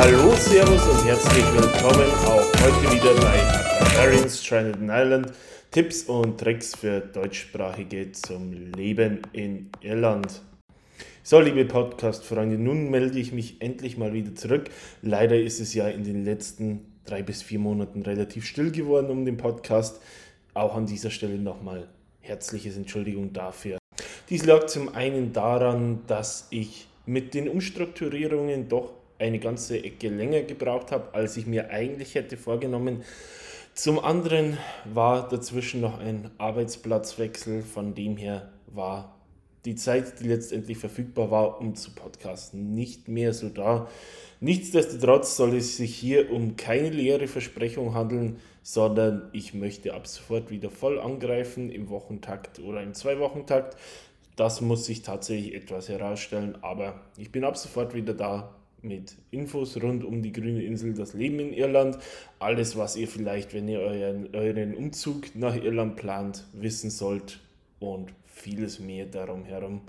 Hallo, 0.00 0.32
Servus 0.36 0.86
und 0.86 1.04
herzlich 1.06 1.44
willkommen 1.52 2.08
auch 2.24 2.46
heute 2.62 2.94
wieder 2.94 3.14
bei 3.20 3.36
Barbarians 3.80 4.44
Stranded 4.44 4.76
Island. 4.88 5.32
Tipps 5.72 6.04
und 6.04 6.38
Tricks 6.38 6.76
für 6.76 7.00
Deutschsprachige 7.00 8.12
zum 8.12 8.52
Leben 8.52 9.22
in 9.32 9.70
Irland. 9.80 10.40
So, 11.24 11.40
liebe 11.40 11.64
Podcast-Freunde, 11.64 12.58
nun 12.58 12.90
melde 12.90 13.18
ich 13.18 13.32
mich 13.32 13.60
endlich 13.60 13.98
mal 13.98 14.12
wieder 14.12 14.36
zurück. 14.36 14.70
Leider 15.02 15.36
ist 15.36 15.58
es 15.58 15.74
ja 15.74 15.88
in 15.88 16.04
den 16.04 16.24
letzten 16.24 17.00
drei 17.04 17.24
bis 17.24 17.42
vier 17.42 17.58
Monaten 17.58 18.02
relativ 18.02 18.46
still 18.46 18.70
geworden 18.70 19.10
um 19.10 19.24
den 19.24 19.36
Podcast. 19.36 20.00
Auch 20.54 20.76
an 20.76 20.86
dieser 20.86 21.10
Stelle 21.10 21.38
nochmal 21.38 21.88
herzliches 22.20 22.76
Entschuldigung 22.76 23.32
dafür. 23.32 23.78
Dies 24.30 24.46
lag 24.46 24.66
zum 24.66 24.94
einen 24.94 25.32
daran, 25.32 26.02
dass 26.06 26.46
ich 26.50 26.86
mit 27.04 27.34
den 27.34 27.48
Umstrukturierungen 27.48 28.68
doch 28.68 28.97
eine 29.18 29.38
ganze 29.38 29.82
Ecke 29.82 30.08
länger 30.08 30.42
gebraucht 30.42 30.92
habe, 30.92 31.14
als 31.14 31.36
ich 31.36 31.46
mir 31.46 31.70
eigentlich 31.70 32.14
hätte 32.14 32.36
vorgenommen. 32.36 33.02
Zum 33.74 33.98
anderen 33.98 34.58
war 34.84 35.28
dazwischen 35.28 35.80
noch 35.80 35.98
ein 35.98 36.30
Arbeitsplatzwechsel, 36.38 37.62
von 37.62 37.94
dem 37.94 38.16
her 38.16 38.50
war 38.66 39.14
die 39.64 39.76
Zeit, 39.76 40.20
die 40.20 40.28
letztendlich 40.28 40.78
verfügbar 40.78 41.30
war, 41.30 41.60
um 41.60 41.74
zu 41.74 41.92
podcasten, 41.92 42.74
nicht 42.74 43.08
mehr 43.08 43.32
so 43.32 43.48
da. 43.48 43.88
Nichtsdestotrotz 44.40 45.36
soll 45.36 45.56
es 45.56 45.76
sich 45.76 45.94
hier 45.94 46.32
um 46.32 46.56
keine 46.56 46.90
leere 46.90 47.26
Versprechung 47.26 47.94
handeln, 47.94 48.38
sondern 48.62 49.28
ich 49.32 49.54
möchte 49.54 49.94
ab 49.94 50.06
sofort 50.06 50.50
wieder 50.50 50.70
voll 50.70 50.98
angreifen 50.98 51.70
im 51.70 51.88
Wochentakt 51.88 52.60
oder 52.60 52.82
im 52.82 52.94
Zwei-Wochentakt. 52.94 53.76
Das 54.36 54.60
muss 54.60 54.86
sich 54.86 55.02
tatsächlich 55.02 55.54
etwas 55.54 55.88
herausstellen, 55.88 56.58
aber 56.62 57.00
ich 57.16 57.32
bin 57.32 57.44
ab 57.44 57.56
sofort 57.56 57.94
wieder 57.94 58.14
da 58.14 58.54
mit 58.82 59.16
Infos 59.30 59.82
rund 59.82 60.04
um 60.04 60.22
die 60.22 60.32
grüne 60.32 60.62
Insel, 60.62 60.94
das 60.94 61.14
Leben 61.14 61.40
in 61.40 61.52
Irland, 61.52 61.98
alles, 62.38 62.76
was 62.76 62.96
ihr 62.96 63.08
vielleicht, 63.08 63.54
wenn 63.54 63.68
ihr 63.68 63.80
euren, 63.80 64.34
euren 64.34 64.74
Umzug 64.74 65.34
nach 65.34 65.56
Irland 65.56 65.96
plant, 65.96 66.44
wissen 66.52 66.90
sollt 66.90 67.40
und 67.80 68.12
vieles 68.26 68.78
mehr 68.80 69.06
darum 69.06 69.44
herum. 69.44 69.82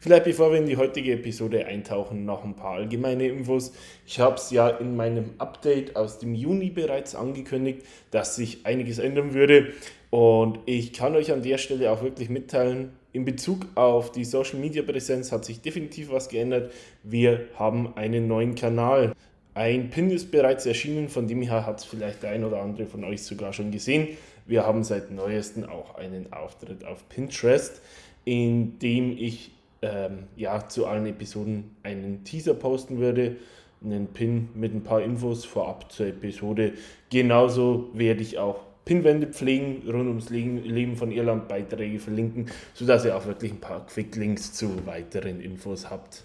Vielleicht 0.00 0.24
bevor 0.24 0.52
wir 0.52 0.58
in 0.58 0.66
die 0.66 0.76
heutige 0.76 1.12
Episode 1.12 1.66
eintauchen, 1.66 2.24
noch 2.24 2.44
ein 2.44 2.54
paar 2.54 2.74
allgemeine 2.74 3.26
Infos. 3.26 3.72
Ich 4.06 4.20
habe 4.20 4.36
es 4.36 4.50
ja 4.50 4.68
in 4.68 4.96
meinem 4.96 5.32
Update 5.38 5.96
aus 5.96 6.20
dem 6.20 6.34
Juni 6.34 6.70
bereits 6.70 7.16
angekündigt, 7.16 7.82
dass 8.12 8.36
sich 8.36 8.64
einiges 8.64 9.00
ändern 9.00 9.34
würde. 9.34 9.72
Und 10.10 10.60
ich 10.66 10.92
kann 10.92 11.16
euch 11.16 11.32
an 11.32 11.42
der 11.42 11.58
Stelle 11.58 11.90
auch 11.90 12.02
wirklich 12.02 12.28
mitteilen, 12.28 12.92
in 13.12 13.24
Bezug 13.24 13.66
auf 13.74 14.12
die 14.12 14.24
Social 14.24 14.58
Media 14.60 14.82
Präsenz 14.82 15.32
hat 15.32 15.44
sich 15.44 15.60
definitiv 15.60 16.10
was 16.12 16.28
geändert. 16.28 16.72
Wir 17.02 17.48
haben 17.56 17.96
einen 17.96 18.28
neuen 18.28 18.54
Kanal. 18.54 19.14
Ein 19.54 19.90
Pin 19.90 20.10
ist 20.10 20.30
bereits 20.30 20.66
erschienen, 20.66 21.08
von 21.08 21.26
dem 21.26 21.42
her 21.42 21.66
hat 21.66 21.80
es 21.80 21.84
vielleicht 21.84 22.22
der 22.22 22.30
ein 22.30 22.44
oder 22.44 22.62
andere 22.62 22.86
von 22.86 23.02
euch 23.04 23.22
sogar 23.22 23.52
schon 23.52 23.72
gesehen. 23.72 24.08
Wir 24.46 24.64
haben 24.64 24.84
seit 24.84 25.10
neuestem 25.10 25.64
auch 25.64 25.96
einen 25.96 26.32
Auftritt 26.32 26.84
auf 26.84 27.08
Pinterest, 27.08 27.80
in 28.24 28.78
dem 28.78 29.16
ich 29.18 29.50
ähm, 29.82 30.24
ja, 30.36 30.68
zu 30.68 30.86
allen 30.86 31.06
Episoden 31.06 31.76
einen 31.82 32.24
Teaser 32.24 32.54
posten 32.54 32.98
würde, 32.98 33.36
einen 33.84 34.08
Pin 34.08 34.48
mit 34.54 34.74
ein 34.74 34.82
paar 34.82 35.02
Infos 35.02 35.44
vorab 35.44 35.92
zur 35.92 36.06
Episode. 36.06 36.72
Genauso 37.10 37.90
werde 37.94 38.22
ich 38.22 38.38
auch 38.38 38.60
Pinwände 38.84 39.26
pflegen, 39.26 39.82
rund 39.86 40.08
ums 40.08 40.30
Leben 40.30 40.96
von 40.96 41.12
Irland 41.12 41.46
Beiträge 41.46 41.98
verlinken, 41.98 42.46
sodass 42.72 43.04
ihr 43.04 43.16
auch 43.16 43.26
wirklich 43.26 43.52
ein 43.52 43.60
paar 43.60 43.84
Quicklinks 43.86 44.54
zu 44.54 44.86
weiteren 44.86 45.40
Infos 45.40 45.90
habt. 45.90 46.24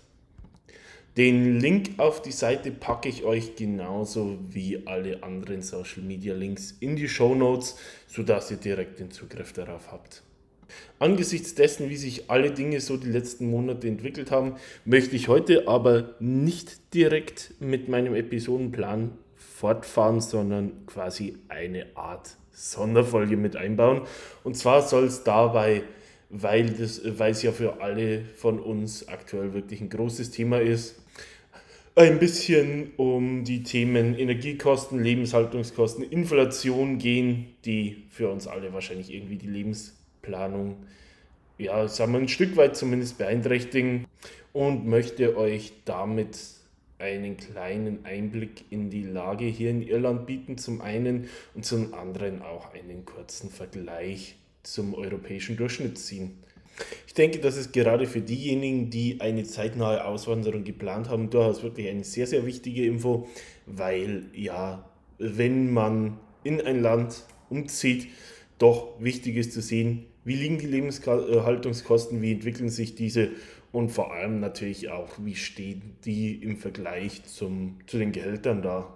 Den 1.18 1.60
Link 1.60 1.92
auf 1.98 2.24
die 2.24 2.32
Seite 2.32 2.72
packe 2.72 3.08
ich 3.08 3.24
euch 3.24 3.56
genauso 3.56 4.40
wie 4.50 4.88
alle 4.88 5.22
anderen 5.22 5.62
Social 5.62 6.02
Media 6.02 6.34
Links 6.34 6.76
in 6.80 6.96
die 6.96 7.08
Show 7.08 7.36
Notes, 7.36 7.78
sodass 8.08 8.50
ihr 8.50 8.58
direkt 8.58 9.00
den 9.00 9.12
Zugriff 9.12 9.54
darauf 9.54 9.92
habt. 9.92 10.24
Angesichts 11.00 11.56
dessen, 11.56 11.90
wie 11.90 11.98
sich 11.98 12.30
alle 12.30 12.52
Dinge 12.52 12.80
so 12.80 12.98
die 12.98 13.10
letzten 13.10 13.50
Monate 13.50 13.88
entwickelt 13.88 14.32
haben, 14.32 14.56
möchte 14.86 15.16
ich 15.16 15.28
heute 15.28 15.68
aber 15.68 16.16
nicht 16.20 16.94
direkt 16.94 17.54
mit 17.60 17.90
meinem 17.90 18.16
Episodenplan 18.16 19.12
fortfahren, 19.36 20.22
sondern 20.22 20.86
quasi 20.88 21.38
eine 21.50 21.86
Art 21.96 22.38
Sonderfolge 22.52 23.38
mit 23.38 23.56
einbauen. 23.56 24.02
Und 24.44 24.56
zwar 24.56 24.82
soll 24.82 25.06
es 25.06 25.24
dabei, 25.24 25.84
weil, 26.30 26.70
das, 26.72 27.02
weil 27.18 27.32
es 27.32 27.44
ja 27.44 27.52
für 27.52 27.82
alle 27.82 28.24
von 28.36 28.60
uns 28.60 29.08
aktuell 29.08 29.54
wirklich 29.54 29.82
ein 29.82 29.90
großes 29.90 30.32
Thema 30.32 30.60
ist, 30.60 30.96
ein 31.96 32.18
bisschen 32.18 32.92
um 32.98 33.44
die 33.44 33.62
Themen 33.62 34.18
Energiekosten, 34.18 35.04
Lebenshaltungskosten, 35.04 36.04
Inflation 36.04 36.98
gehen, 36.98 37.54
die 37.66 38.04
für 38.10 38.30
uns 38.30 38.48
alle 38.48 38.74
wahrscheinlich 38.74 39.14
irgendwie 39.14 39.36
die 39.36 39.48
Lebensplanung, 40.24 40.78
ja, 41.58 41.88
sagen 41.88 42.14
wir 42.14 42.20
ein 42.20 42.28
Stück 42.28 42.56
weit 42.58 42.76
zumindest 42.76 43.18
beeinträchtigen 43.18 44.06
und 44.54 44.88
möchte 44.88 45.38
euch 45.38 45.74
damit 45.86 46.40
einen 47.00 47.38
kleinen 47.38 48.06
Einblick 48.06 48.66
in 48.70 48.90
die 48.90 49.04
Lage 49.04 49.46
hier 49.46 49.70
in 49.70 49.82
Irland 49.82 50.26
bieten, 50.26 50.58
zum 50.58 50.82
einen 50.82 51.28
und 51.54 51.66
zum 51.66 51.94
anderen 51.94 52.42
auch 52.42 52.74
einen 52.74 53.06
kurzen 53.06 53.50
Vergleich 53.50 54.36
zum 54.64 54.94
europäischen 54.94 55.58
Durchschnitt 55.58 55.98
ziehen. 55.98 56.38
Ich 57.06 57.14
denke, 57.14 57.40
dass 57.40 57.58
es 57.58 57.72
gerade 57.72 58.08
für 58.08 58.22
diejenigen, 58.22 58.90
die 58.90 59.22
eine 59.22 59.44
zeitnahe 59.44 60.06
Auswanderung 60.06 60.64
geplant 60.64 61.10
haben, 61.10 61.30
durchaus 61.30 61.62
wirklich 61.62 61.90
eine 61.90 62.04
sehr, 62.04 62.26
sehr 62.26 62.46
wichtige 62.46 62.86
Info, 62.86 63.28
weil 63.66 64.24
ja, 64.34 64.90
wenn 65.20 65.72
man 65.72 66.18
in 66.44 66.62
ein 66.62 66.82
Land 66.82 67.26
umzieht, 67.50 68.08
doch 68.58 68.94
wichtig 69.00 69.36
ist 69.36 69.52
zu 69.52 69.62
sehen, 69.62 70.06
wie 70.26 70.36
liegen 70.36 70.58
die 70.58 70.68
Lebenshaltungskosten, 70.68 72.22
wie 72.22 72.32
entwickeln 72.32 72.70
sich 72.70 72.96
diese 72.96 73.32
und 73.72 73.90
vor 73.90 74.14
allem 74.14 74.40
natürlich 74.40 74.90
auch, 74.90 75.10
wie 75.20 75.36
stehen 75.36 75.96
die 76.06 76.36
im 76.36 76.58
Vergleich 76.58 77.24
zum, 77.26 77.80
zu 77.88 77.98
den 77.98 78.12
Gehältern 78.12 78.62
da. 78.62 78.94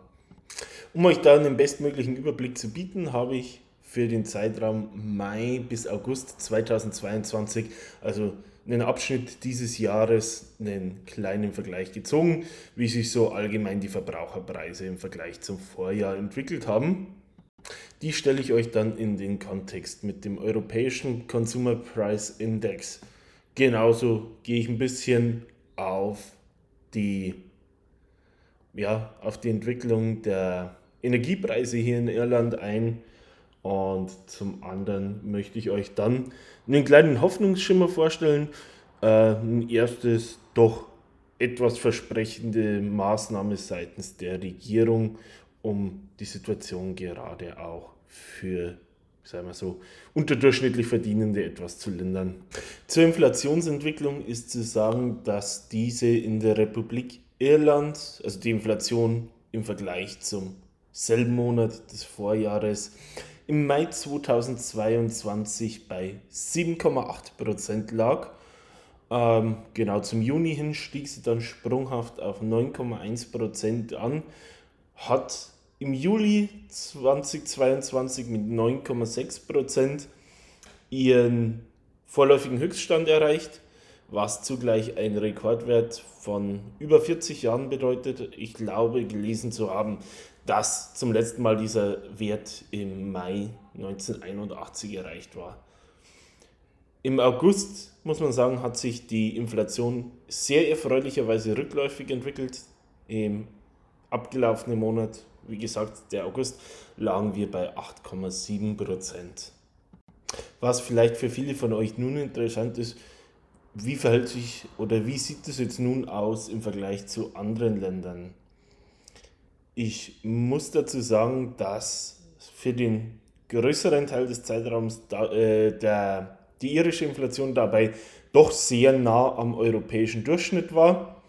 Um 0.93 1.05
euch 1.05 1.17
da 1.17 1.35
einen 1.35 1.57
bestmöglichen 1.57 2.15
Überblick 2.15 2.57
zu 2.57 2.69
bieten, 2.69 3.11
habe 3.11 3.35
ich 3.35 3.61
für 3.81 4.07
den 4.07 4.25
Zeitraum 4.25 4.89
Mai 4.93 5.61
bis 5.67 5.87
August 5.87 6.39
2022, 6.41 7.65
also 8.01 8.33
einen 8.67 8.81
Abschnitt 8.81 9.43
dieses 9.43 9.77
Jahres, 9.77 10.53
einen 10.59 11.05
kleinen 11.05 11.53
Vergleich 11.53 11.93
gezogen, 11.93 12.45
wie 12.75 12.87
sich 12.87 13.11
so 13.11 13.31
allgemein 13.31 13.79
die 13.79 13.87
Verbraucherpreise 13.87 14.85
im 14.85 14.97
Vergleich 14.97 15.41
zum 15.41 15.57
Vorjahr 15.57 16.17
entwickelt 16.17 16.67
haben. 16.67 17.07
Die 18.01 18.13
stelle 18.13 18.41
ich 18.41 18.53
euch 18.53 18.71
dann 18.71 18.97
in 18.97 19.17
den 19.17 19.39
Kontext 19.39 20.03
mit 20.03 20.23
dem 20.23 20.37
europäischen 20.37 21.27
Consumer 21.27 21.75
Price 21.75 22.29
Index 22.29 23.01
Genauso 23.57 24.37
gehe 24.43 24.59
ich 24.59 24.69
ein 24.69 24.77
bisschen 24.77 25.41
auf 25.77 26.31
die, 26.93 27.33
ja, 28.75 29.15
auf 29.19 29.39
die 29.39 29.49
Entwicklung 29.49 30.21
der 30.21 30.75
Energiepreise 31.01 31.77
hier 31.77 31.97
in 31.97 32.07
Irland 32.07 32.59
ein. 32.59 33.01
Und 33.63 34.11
zum 34.29 34.63
anderen 34.63 35.27
möchte 35.31 35.57
ich 35.57 35.71
euch 35.71 35.95
dann 35.95 36.31
einen 36.67 36.85
kleinen 36.85 37.19
Hoffnungsschimmer 37.19 37.87
vorstellen. 37.87 38.49
Äh, 39.01 39.31
ein 39.31 39.67
erstes 39.71 40.37
doch 40.53 40.85
etwas 41.39 41.79
versprechende 41.79 42.79
Maßnahme 42.79 43.57
seitens 43.57 44.17
der 44.17 44.39
Regierung, 44.39 45.17
um 45.67 46.09
die 46.19 46.25
Situation 46.25 46.95
gerade 46.95 47.59
auch 47.59 47.93
für 48.07 48.77
sagen 49.27 49.47
wir 49.47 49.53
so, 49.53 49.81
unterdurchschnittlich 50.13 50.87
Verdienende 50.87 51.43
etwas 51.43 51.77
zu 51.77 51.89
lindern. 51.89 52.35
Zur 52.87 53.03
Inflationsentwicklung 53.03 54.25
ist 54.25 54.51
zu 54.51 54.63
sagen, 54.63 55.19
dass 55.25 55.67
diese 55.67 56.07
in 56.07 56.39
der 56.39 56.57
Republik 56.57 57.19
Irland, 57.37 58.21
also 58.23 58.39
die 58.39 58.51
Inflation 58.51 59.29
im 59.51 59.65
Vergleich 59.65 60.21
zum 60.21 60.55
selben 60.93 61.35
Monat 61.35 61.91
des 61.91 62.05
Vorjahres, 62.05 62.93
im 63.47 63.67
Mai 63.67 63.87
2022 63.87 65.89
bei 65.89 66.21
7,8% 66.31 67.93
lag. 67.93 68.29
Ähm, 69.09 69.57
genau 69.73 69.99
zum 69.99 70.21
Juni 70.21 70.55
hin 70.55 70.73
stieg 70.73 71.07
sie 71.07 71.21
dann 71.21 71.41
sprunghaft 71.41 72.21
auf 72.21 72.41
9,1% 72.41 73.95
an, 73.95 74.23
hat 74.95 75.49
im 75.79 75.93
Juli 75.93 76.49
2022 76.69 78.27
mit 78.27 78.41
9,6 78.41 79.47
Prozent 79.47 80.07
ihren 80.89 81.65
vorläufigen 82.05 82.57
Höchststand 82.57 83.07
erreicht, 83.07 83.61
was 84.09 84.43
zugleich 84.43 84.97
ein 84.97 85.17
Rekordwert 85.17 86.03
von 86.19 86.61
über 86.79 87.01
40 87.01 87.43
Jahren 87.43 87.69
bedeutet. 87.69 88.33
Ich 88.37 88.53
glaube, 88.53 89.05
gelesen 89.05 89.51
zu 89.51 89.69
haben, 89.69 89.99
dass 90.45 90.95
zum 90.95 91.11
letzten 91.11 91.41
Mal 91.41 91.57
dieser 91.57 91.97
Wert 92.17 92.63
im 92.71 93.11
Mai 93.11 93.49
1981 93.75 94.95
erreicht 94.95 95.35
war. 95.35 95.61
Im 97.03 97.19
August, 97.19 97.93
muss 98.03 98.19
man 98.19 98.31
sagen, 98.31 98.61
hat 98.61 98.77
sich 98.77 99.07
die 99.07 99.37
Inflation 99.37 100.11
sehr 100.27 100.69
erfreulicherweise 100.69 101.57
rückläufig 101.57 102.09
entwickelt. 102.09 102.61
Im 103.07 103.47
abgelaufenen 104.09 104.79
Monat, 104.79 105.19
wie 105.47 105.57
gesagt, 105.57 106.11
der 106.11 106.25
August, 106.25 106.59
lagen 106.97 107.35
wir 107.35 107.49
bei 107.49 107.75
8,7 107.77 108.77
Prozent. 108.77 109.51
Was 110.59 110.81
vielleicht 110.81 111.17
für 111.17 111.29
viele 111.29 111.55
von 111.55 111.73
euch 111.73 111.97
nun 111.97 112.17
interessant 112.17 112.77
ist, 112.77 112.97
wie 113.73 113.95
verhält 113.95 114.27
sich 114.27 114.65
oder 114.77 115.05
wie 115.05 115.17
sieht 115.17 115.47
es 115.47 115.59
jetzt 115.59 115.79
nun 115.79 116.09
aus 116.09 116.49
im 116.49 116.61
Vergleich 116.61 117.07
zu 117.07 117.35
anderen 117.35 117.79
Ländern? 117.79 118.33
Ich 119.75 120.19
muss 120.23 120.71
dazu 120.71 120.99
sagen, 121.01 121.53
dass 121.57 122.19
für 122.55 122.73
den 122.73 123.19
größeren 123.49 124.07
Teil 124.07 124.25
des 124.25 124.43
Zeitraums 124.43 125.07
da, 125.07 125.31
äh, 125.31 125.77
der, 125.77 126.39
die 126.61 126.73
irische 126.73 127.05
Inflation 127.05 127.53
dabei 127.53 127.93
doch 128.33 128.51
sehr 128.51 128.93
nah 128.93 129.35
am 129.37 129.53
europäischen 129.53 130.23
Durchschnitt 130.23 130.73
war. 130.73 131.21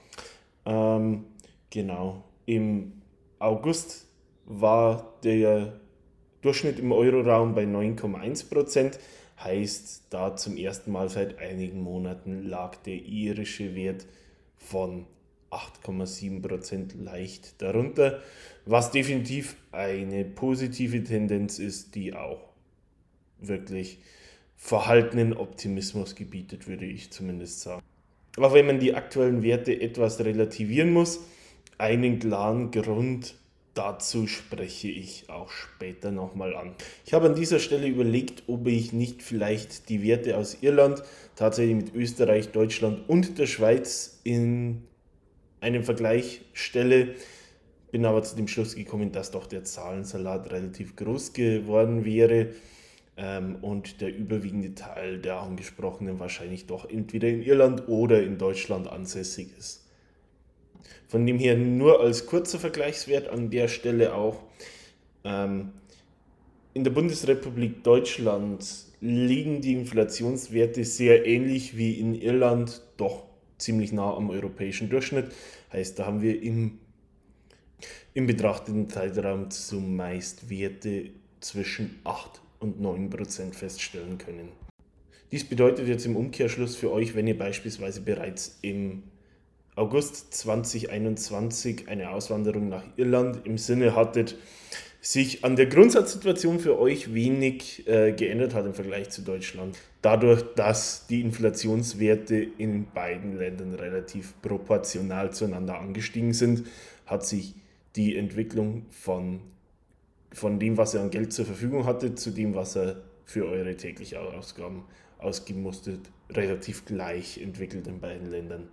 Ähm, 0.65 1.27
genau, 1.71 2.25
im 2.47 2.93
August 3.39 4.08
war 4.49 5.15
der 5.23 5.79
Durchschnitt 6.41 6.79
im 6.79 6.93
Euroraum 6.93 7.55
bei 7.55 7.65
9,1 7.65 8.49
Prozent. 8.49 8.99
Heißt, 9.39 10.05
da 10.11 10.35
zum 10.35 10.57
ersten 10.57 10.91
Mal 10.91 11.09
seit 11.09 11.39
einigen 11.39 11.81
Monaten 11.81 12.43
lag 12.43 12.77
der 12.77 12.95
irische 12.97 13.77
Wert 13.77 14.07
von 14.57 15.07
8,7 15.51 16.43
Prozent 16.43 16.95
leicht 16.99 17.61
darunter, 17.63 18.21
was 18.67 18.91
definitiv 18.91 19.57
eine 19.71 20.25
positive 20.25 21.03
Tendenz 21.05 21.59
ist, 21.59 21.95
die 21.95 22.15
auch 22.15 22.41
wirklich 23.39 23.99
verhaltenen 24.57 25.37
Optimismus 25.37 26.15
gebietet, 26.17 26.67
würde 26.67 26.85
ich 26.85 27.13
zumindest 27.13 27.61
sagen. 27.61 27.83
Aber 28.37 28.53
wenn 28.53 28.67
man 28.67 28.81
die 28.81 28.95
aktuellen 28.95 29.43
Werte 29.43 29.81
etwas 29.81 30.21
relativieren 30.21 30.93
muss, 30.93 31.21
einen 31.79 32.19
klaren 32.19 32.71
Grund 32.71 33.37
dazu 33.75 34.27
spreche 34.27 34.89
ich 34.89 35.31
auch 35.31 35.51
später 35.51 36.11
nochmal 36.11 36.57
an. 36.57 36.75
Ich 37.07 37.15
habe 37.15 37.27
an 37.27 37.35
dieser 37.35 37.59
Stelle 37.59 37.87
überlegt, 37.87 38.45
ob 38.47 38.67
ich 38.67 38.93
nicht 38.93 39.23
vielleicht 39.23 39.89
die 39.89 40.03
Werte 40.03 40.37
aus 40.37 40.59
Irland 40.63 41.03
tatsächlich 41.37 41.77
mit 41.77 41.95
Österreich, 41.95 42.51
Deutschland 42.51 43.09
und 43.09 43.39
der 43.39 43.47
Schweiz 43.47 44.21
in 44.25 44.83
einem 45.61 45.85
Vergleich 45.85 46.43
stelle. 46.53 47.15
Bin 47.91 48.05
aber 48.05 48.23
zu 48.23 48.37
dem 48.37 48.49
Schluss 48.49 48.75
gekommen, 48.75 49.13
dass 49.13 49.31
doch 49.31 49.47
der 49.47 49.65
Zahlensalat 49.65 50.51
relativ 50.53 50.97
groß 50.97 51.33
geworden 51.33 52.05
wäre 52.05 52.49
ähm, 53.17 53.57
und 53.63 54.01
der 54.01 54.15
überwiegende 54.15 54.75
Teil 54.75 55.19
der 55.19 55.41
angesprochenen 55.41 56.21
wahrscheinlich 56.21 56.67
doch 56.67 56.89
entweder 56.89 57.29
in 57.29 57.43
Irland 57.43 57.89
oder 57.89 58.23
in 58.23 58.39
Deutschland 58.39 58.89
ansässig 58.89 59.49
ist. 59.59 59.88
Von 61.09 61.27
dem 61.27 61.39
her 61.39 61.57
nur 61.57 62.01
als 62.01 62.27
kurzer 62.27 62.59
Vergleichswert 62.59 63.29
an 63.29 63.51
der 63.51 63.69
Stelle 63.69 64.15
auch. 64.15 64.43
Ähm, 65.25 65.71
in 66.75 66.85
der 66.85 66.91
Bundesrepublik 66.91 67.83
Deutschland 67.83 68.65
liegen 69.01 69.61
die 69.61 69.73
Inflationswerte 69.73 70.85
sehr 70.85 71.27
ähnlich 71.27 71.77
wie 71.77 71.95
in 71.95 72.15
Irland, 72.15 72.83
doch 72.97 73.25
ziemlich 73.59 73.93
nah 73.93 74.15
am 74.15 74.31
europäischen 74.31 74.89
Durchschnitt. 74.91 75.33
Heißt, 75.73 75.99
da 75.99 76.07
haben 76.07 76.23
wir 76.23 76.43
im, 76.43 76.79
im 78.15 78.27
betrachteten 78.27 78.89
Zeitraum 78.89 79.51
zumeist 79.51 80.51
Werte 80.51 81.11
zwischen 81.41 81.99
8 82.05 82.41
und 82.61 82.81
9 82.81 83.11
Prozent 83.11 83.57
feststellen 83.57 84.19
können. 84.19 84.49
Dies 85.31 85.45
bedeutet 85.45 85.89
jetzt 85.89 86.07
im 86.07 86.17
Umkehrschluss 86.17 86.77
für 86.77 86.91
euch, 86.91 87.15
wenn 87.15 87.27
ihr 87.27 87.37
beispielsweise 87.37 88.01
bereits 88.01 88.59
im 88.63 89.03
August 89.79 90.35
2021 90.35 91.89
eine 91.89 92.11
Auswanderung 92.11 92.69
nach 92.69 92.83
Irland 92.97 93.47
im 93.47 93.59
Sinne 93.59 93.95
hattet, 93.95 94.37
sich 95.01 95.45
an 95.45 95.55
der 95.55 95.67
Grundsatzsituation 95.67 96.59
für 96.59 96.81
euch 96.81 97.15
wenig 97.15 97.87
äh, 97.87 98.13
geändert 98.13 98.55
hat 98.55 98.67
im 98.67 98.75
Vergleich 98.75 99.11
zu 99.11 99.23
Deutschland. 99.23 99.79
Dadurch, 100.03 100.43
dass 100.57 101.07
die 101.07 101.21
Inflationswerte 101.21 102.35
in 102.35 102.91
beiden 102.91 103.39
Ländern 103.39 103.75
relativ 103.75 104.35
proportional 104.43 105.33
zueinander 105.33 105.79
angestiegen 105.79 106.33
sind, 106.33 106.67
hat 107.07 107.25
sich 107.25 107.55
die 107.95 108.17
Entwicklung 108.17 108.87
von, 108.91 109.39
von 110.33 110.59
dem, 110.59 110.77
was 110.77 110.95
ihr 110.95 111.03
an 111.03 111.11
Geld 111.11 111.33
zur 111.33 111.47
Verfügung 111.47 111.87
hattet, 111.87 112.19
zu 112.19 112.33
dem, 112.33 112.57
was 112.57 112.75
er 112.75 112.97
für 113.25 113.47
eure 113.47 113.77
täglichen 113.77 114.19
Ausgaben 114.19 114.83
ausgeben 115.19 115.63
musstet, 115.63 116.01
relativ 116.31 116.85
gleich 116.85 117.41
entwickelt 117.41 117.87
in 117.87 118.01
beiden 118.01 118.29
Ländern. 118.29 118.69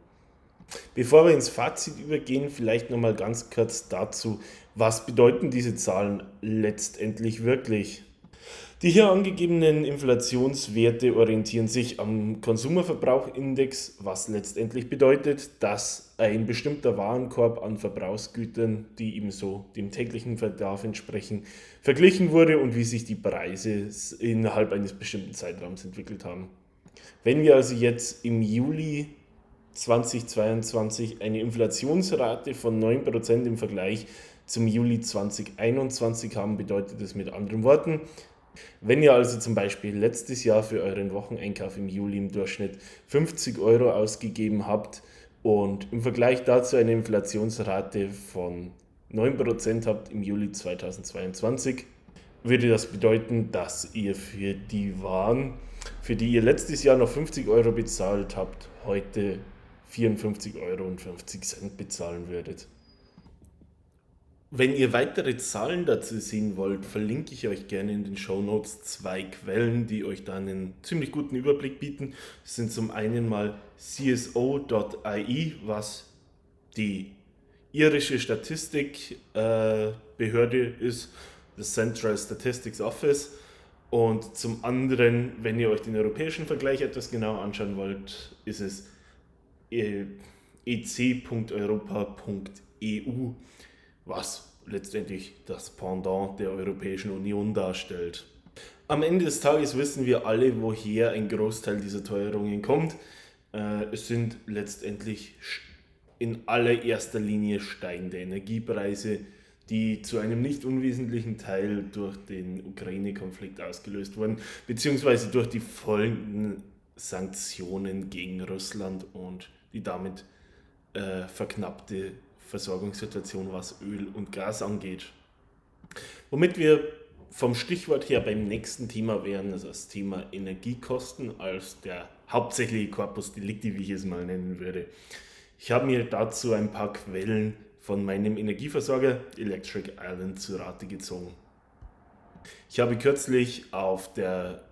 Bevor 0.94 1.26
wir 1.26 1.34
ins 1.34 1.50
Fazit 1.50 2.00
übergehen, 2.00 2.50
vielleicht 2.50 2.90
nochmal 2.90 3.16
ganz 3.16 3.50
kurz 3.50 3.88
dazu, 3.88 4.40
was 4.76 5.06
bedeuten 5.06 5.52
diese 5.52 5.76
Zahlen 5.76 6.24
letztendlich 6.42 7.44
wirklich? 7.44 8.04
Die 8.82 8.92
hier 8.92 9.10
angegebenen 9.10 9.86
Inflationswerte 9.86 11.16
orientieren 11.16 11.70
sich 11.70 12.00
am 12.00 12.42
Konsumerverbrauchindex, 12.42 13.98
was 14.00 14.28
letztendlich 14.28 14.90
bedeutet, 14.90 15.50
dass 15.62 16.14
ein 16.18 16.46
bestimmter 16.46 16.98
Warenkorb 16.98 17.64
an 17.64 17.78
Verbrauchsgütern, 17.78 18.86
die 19.00 19.16
ebenso 19.16 19.66
dem 19.78 19.92
täglichen 19.92 20.36
Bedarf 20.36 20.84
entsprechen, 20.84 21.46
verglichen 21.82 22.32
wurde 22.32 22.60
und 22.60 22.76
wie 22.76 22.84
sich 22.84 23.06
die 23.06 23.16
Preise 23.16 23.88
innerhalb 24.20 24.74
eines 24.74 24.92
bestimmten 24.92 25.34
Zeitraums 25.34 25.86
entwickelt 25.86 26.26
haben. 26.26 26.50
Wenn 27.24 27.42
wir 27.42 27.56
also 27.56 27.74
jetzt 27.74 28.26
im 28.26 28.42
Juli 28.42 29.08
2022 29.76 31.22
eine 31.22 31.40
Inflationsrate 31.42 32.54
von 32.54 32.82
9% 32.82 33.46
im 33.46 33.58
Vergleich 33.58 34.08
zum 34.46 34.68
Juli 34.68 35.02
2021 35.02 36.36
haben, 36.36 36.58
bedeutet 36.58 37.02
das 37.02 37.16
mit 37.16 37.32
anderen 37.32 37.64
Worten, 37.64 38.02
wenn 38.82 39.04
ihr 39.04 39.14
also 39.14 39.38
zum 39.40 39.54
Beispiel 39.54 39.98
letztes 39.98 40.44
Jahr 40.44 40.64
für 40.64 40.82
euren 40.82 41.14
Wocheneinkauf 41.14 41.78
im 41.78 41.90
Juli 41.90 42.18
im 42.18 42.32
Durchschnitt 42.32 42.78
50 43.08 43.60
Euro 43.60 43.92
ausgegeben 43.92 44.66
habt 44.66 45.04
und 45.44 45.92
im 45.92 46.02
Vergleich 46.02 46.44
dazu 46.44 46.78
eine 46.78 46.94
Inflationsrate 46.94 48.10
von 48.10 48.72
9% 49.12 49.86
habt 49.86 50.12
im 50.12 50.24
Juli 50.24 50.52
2022, 50.52 51.86
würde 52.44 52.70
das 52.70 52.86
bedeuten, 52.86 53.52
dass 53.52 53.94
ihr 53.94 54.16
für 54.16 54.54
die 54.54 55.02
Waren, 55.02 55.56
für 56.02 56.16
die 56.16 56.30
ihr 56.30 56.42
letztes 56.42 56.84
Jahr 56.84 56.98
noch 56.98 57.10
50 57.10 57.48
Euro 57.48 57.72
bezahlt 57.72 58.36
habt, 58.38 58.70
heute 58.86 59.40
54,50 59.94 60.62
Euro 60.62 60.92
bezahlen 61.78 62.30
würdet. 62.30 62.68
Wenn 64.58 64.74
ihr 64.74 64.94
weitere 64.94 65.36
Zahlen 65.38 65.86
dazu 65.86 66.18
sehen 66.20 66.56
wollt, 66.56 66.86
verlinke 66.86 67.34
ich 67.34 67.48
euch 67.48 67.68
gerne 67.68 67.92
in 67.92 68.06
den 68.06 68.16
Show 68.16 68.42
Notes 68.42 68.84
zwei 68.84 69.24
Quellen, 69.24 69.86
die 69.86 70.06
euch 70.06 70.24
dann 70.24 70.48
einen 70.48 70.74
ziemlich 70.82 71.12
guten 71.12 71.36
Überblick 71.36 71.80
bieten. 71.80 72.14
Das 72.44 72.56
sind 72.56 72.72
zum 72.72 72.90
einen 72.92 73.28
mal 73.28 73.60
cso.ai, 73.78 75.56
was 75.66 76.06
die 76.78 77.12
irische 77.74 78.18
Statistikbehörde 78.18 79.96
äh, 80.58 80.74
ist, 80.80 81.10
das 81.58 81.74
Central 81.74 82.18
Statistics 82.18 82.80
Office. 82.80 83.32
Und 83.90 84.38
zum 84.38 84.64
anderen, 84.64 85.34
wenn 85.42 85.60
ihr 85.60 85.70
euch 85.70 85.82
den 85.82 85.98
europäischen 85.98 86.46
Vergleich 86.46 86.82
etwas 86.82 87.12
genauer 87.12 87.42
anschauen 87.42 87.76
wollt, 87.76 88.36
ist 88.46 88.62
es 88.62 88.88
ec.europa.eu, 89.72 90.76
was 94.06 94.52
letztendlich 94.66 95.34
das 95.46 95.70
Pendant 95.70 96.40
der 96.40 96.52
Europäischen 96.52 97.12
Union 97.12 97.54
darstellt. 97.54 98.26
Am 98.88 99.04
Ende 99.04 99.26
des 99.26 99.40
Tages 99.40 99.78
wissen 99.78 100.06
wir 100.06 100.26
alle, 100.28 100.62
woher 100.62 101.12
ein 101.12 101.28
Großteil 101.28 101.78
dieser 101.78 102.04
Teuerungen 102.04 102.62
kommt. 102.62 102.96
Äh, 103.52 103.86
es 103.92 104.08
sind 104.08 104.38
letztendlich 104.46 105.36
in 106.20 106.40
allererster 106.46 107.20
Linie 107.20 107.60
steigende 107.60 108.20
Energiepreise, 108.20 109.20
die 109.70 110.02
zu 110.02 110.20
einem 110.20 110.42
nicht 110.42 110.66
unwesentlichen 110.66 111.38
Teil 111.38 111.86
durch 111.92 112.16
den 112.26 112.64
Ukraine-Konflikt 112.66 113.60
ausgelöst 113.60 114.16
wurden, 114.18 114.38
beziehungsweise 114.68 115.30
durch 115.30 115.48
die 115.48 115.60
folgenden 115.60 116.64
Sanktionen 116.96 118.10
gegen 118.10 118.42
Russland 118.42 119.06
und 119.14 119.50
die 119.74 119.84
damit 119.84 120.26
äh, 120.94 121.28
verknappte 121.28 122.14
Versorgungssituation, 122.48 123.52
was 123.52 123.82
Öl 123.82 124.08
und 124.14 124.32
Gas 124.32 124.62
angeht. 124.62 125.08
Womit 126.30 126.58
wir 126.58 126.84
vom 127.32 127.54
Stichwort 127.54 128.08
her 128.10 128.22
beim 128.22 128.48
nächsten 128.48 128.88
Thema 128.88 129.26
wären, 129.26 129.52
also 129.52 129.68
das 129.68 129.90
Thema 129.90 130.26
Energiekosten 130.32 131.40
als 131.40 131.82
der 131.82 132.08
hauptsächliche 132.30 132.90
Corpus 132.90 133.34
Delicti, 133.34 133.76
wie 133.78 133.84
ich 133.84 133.90
es 133.90 134.06
mal 134.06 134.26
nennen 134.26 134.60
würde. 134.60 134.88
Ich 135.60 135.72
habe 135.72 135.86
mir 135.86 136.06
dazu 136.06 136.54
ein 136.54 136.72
paar 136.72 136.94
Quellen 136.94 137.58
von 137.82 138.04
meinem 138.04 138.38
Energieversorger 138.38 139.20
Electric 139.38 139.92
Island 140.02 140.40
zu 140.40 140.56
Rate 140.56 140.86
gezogen. 140.88 141.34
Ich 142.70 142.80
habe 142.80 142.98
kürzlich 142.98 143.74
auf 143.74 144.14
der 144.14 144.65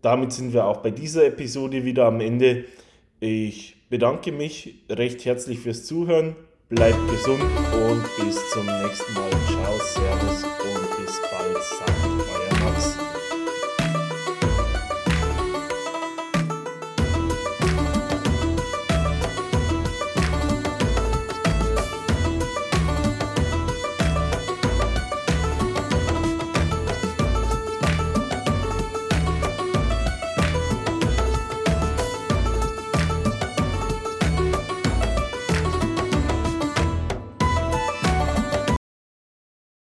Damit 0.01 0.33
sind 0.33 0.53
wir 0.53 0.65
auch 0.65 0.77
bei 0.77 0.91
dieser 0.91 1.25
Episode 1.25 1.85
wieder 1.85 2.05
am 2.05 2.19
Ende. 2.19 2.65
Ich 3.19 3.77
bedanke 3.89 4.31
mich 4.31 4.83
recht 4.89 5.25
herzlich 5.25 5.59
fürs 5.59 5.85
Zuhören. 5.85 6.35
Bleibt 6.69 6.99
gesund 7.09 7.41
und 7.41 8.03
bis 8.19 8.37
zum 8.51 8.65
nächsten 8.65 9.13
Mal. 9.13 9.29
Ciao, 9.47 9.77
Servus 9.77 10.43
und 10.43 11.05
bis 11.05 11.21
bald, 11.29 11.63
sagt 11.63 12.05
euer 12.17 12.63
Max. 12.65 12.97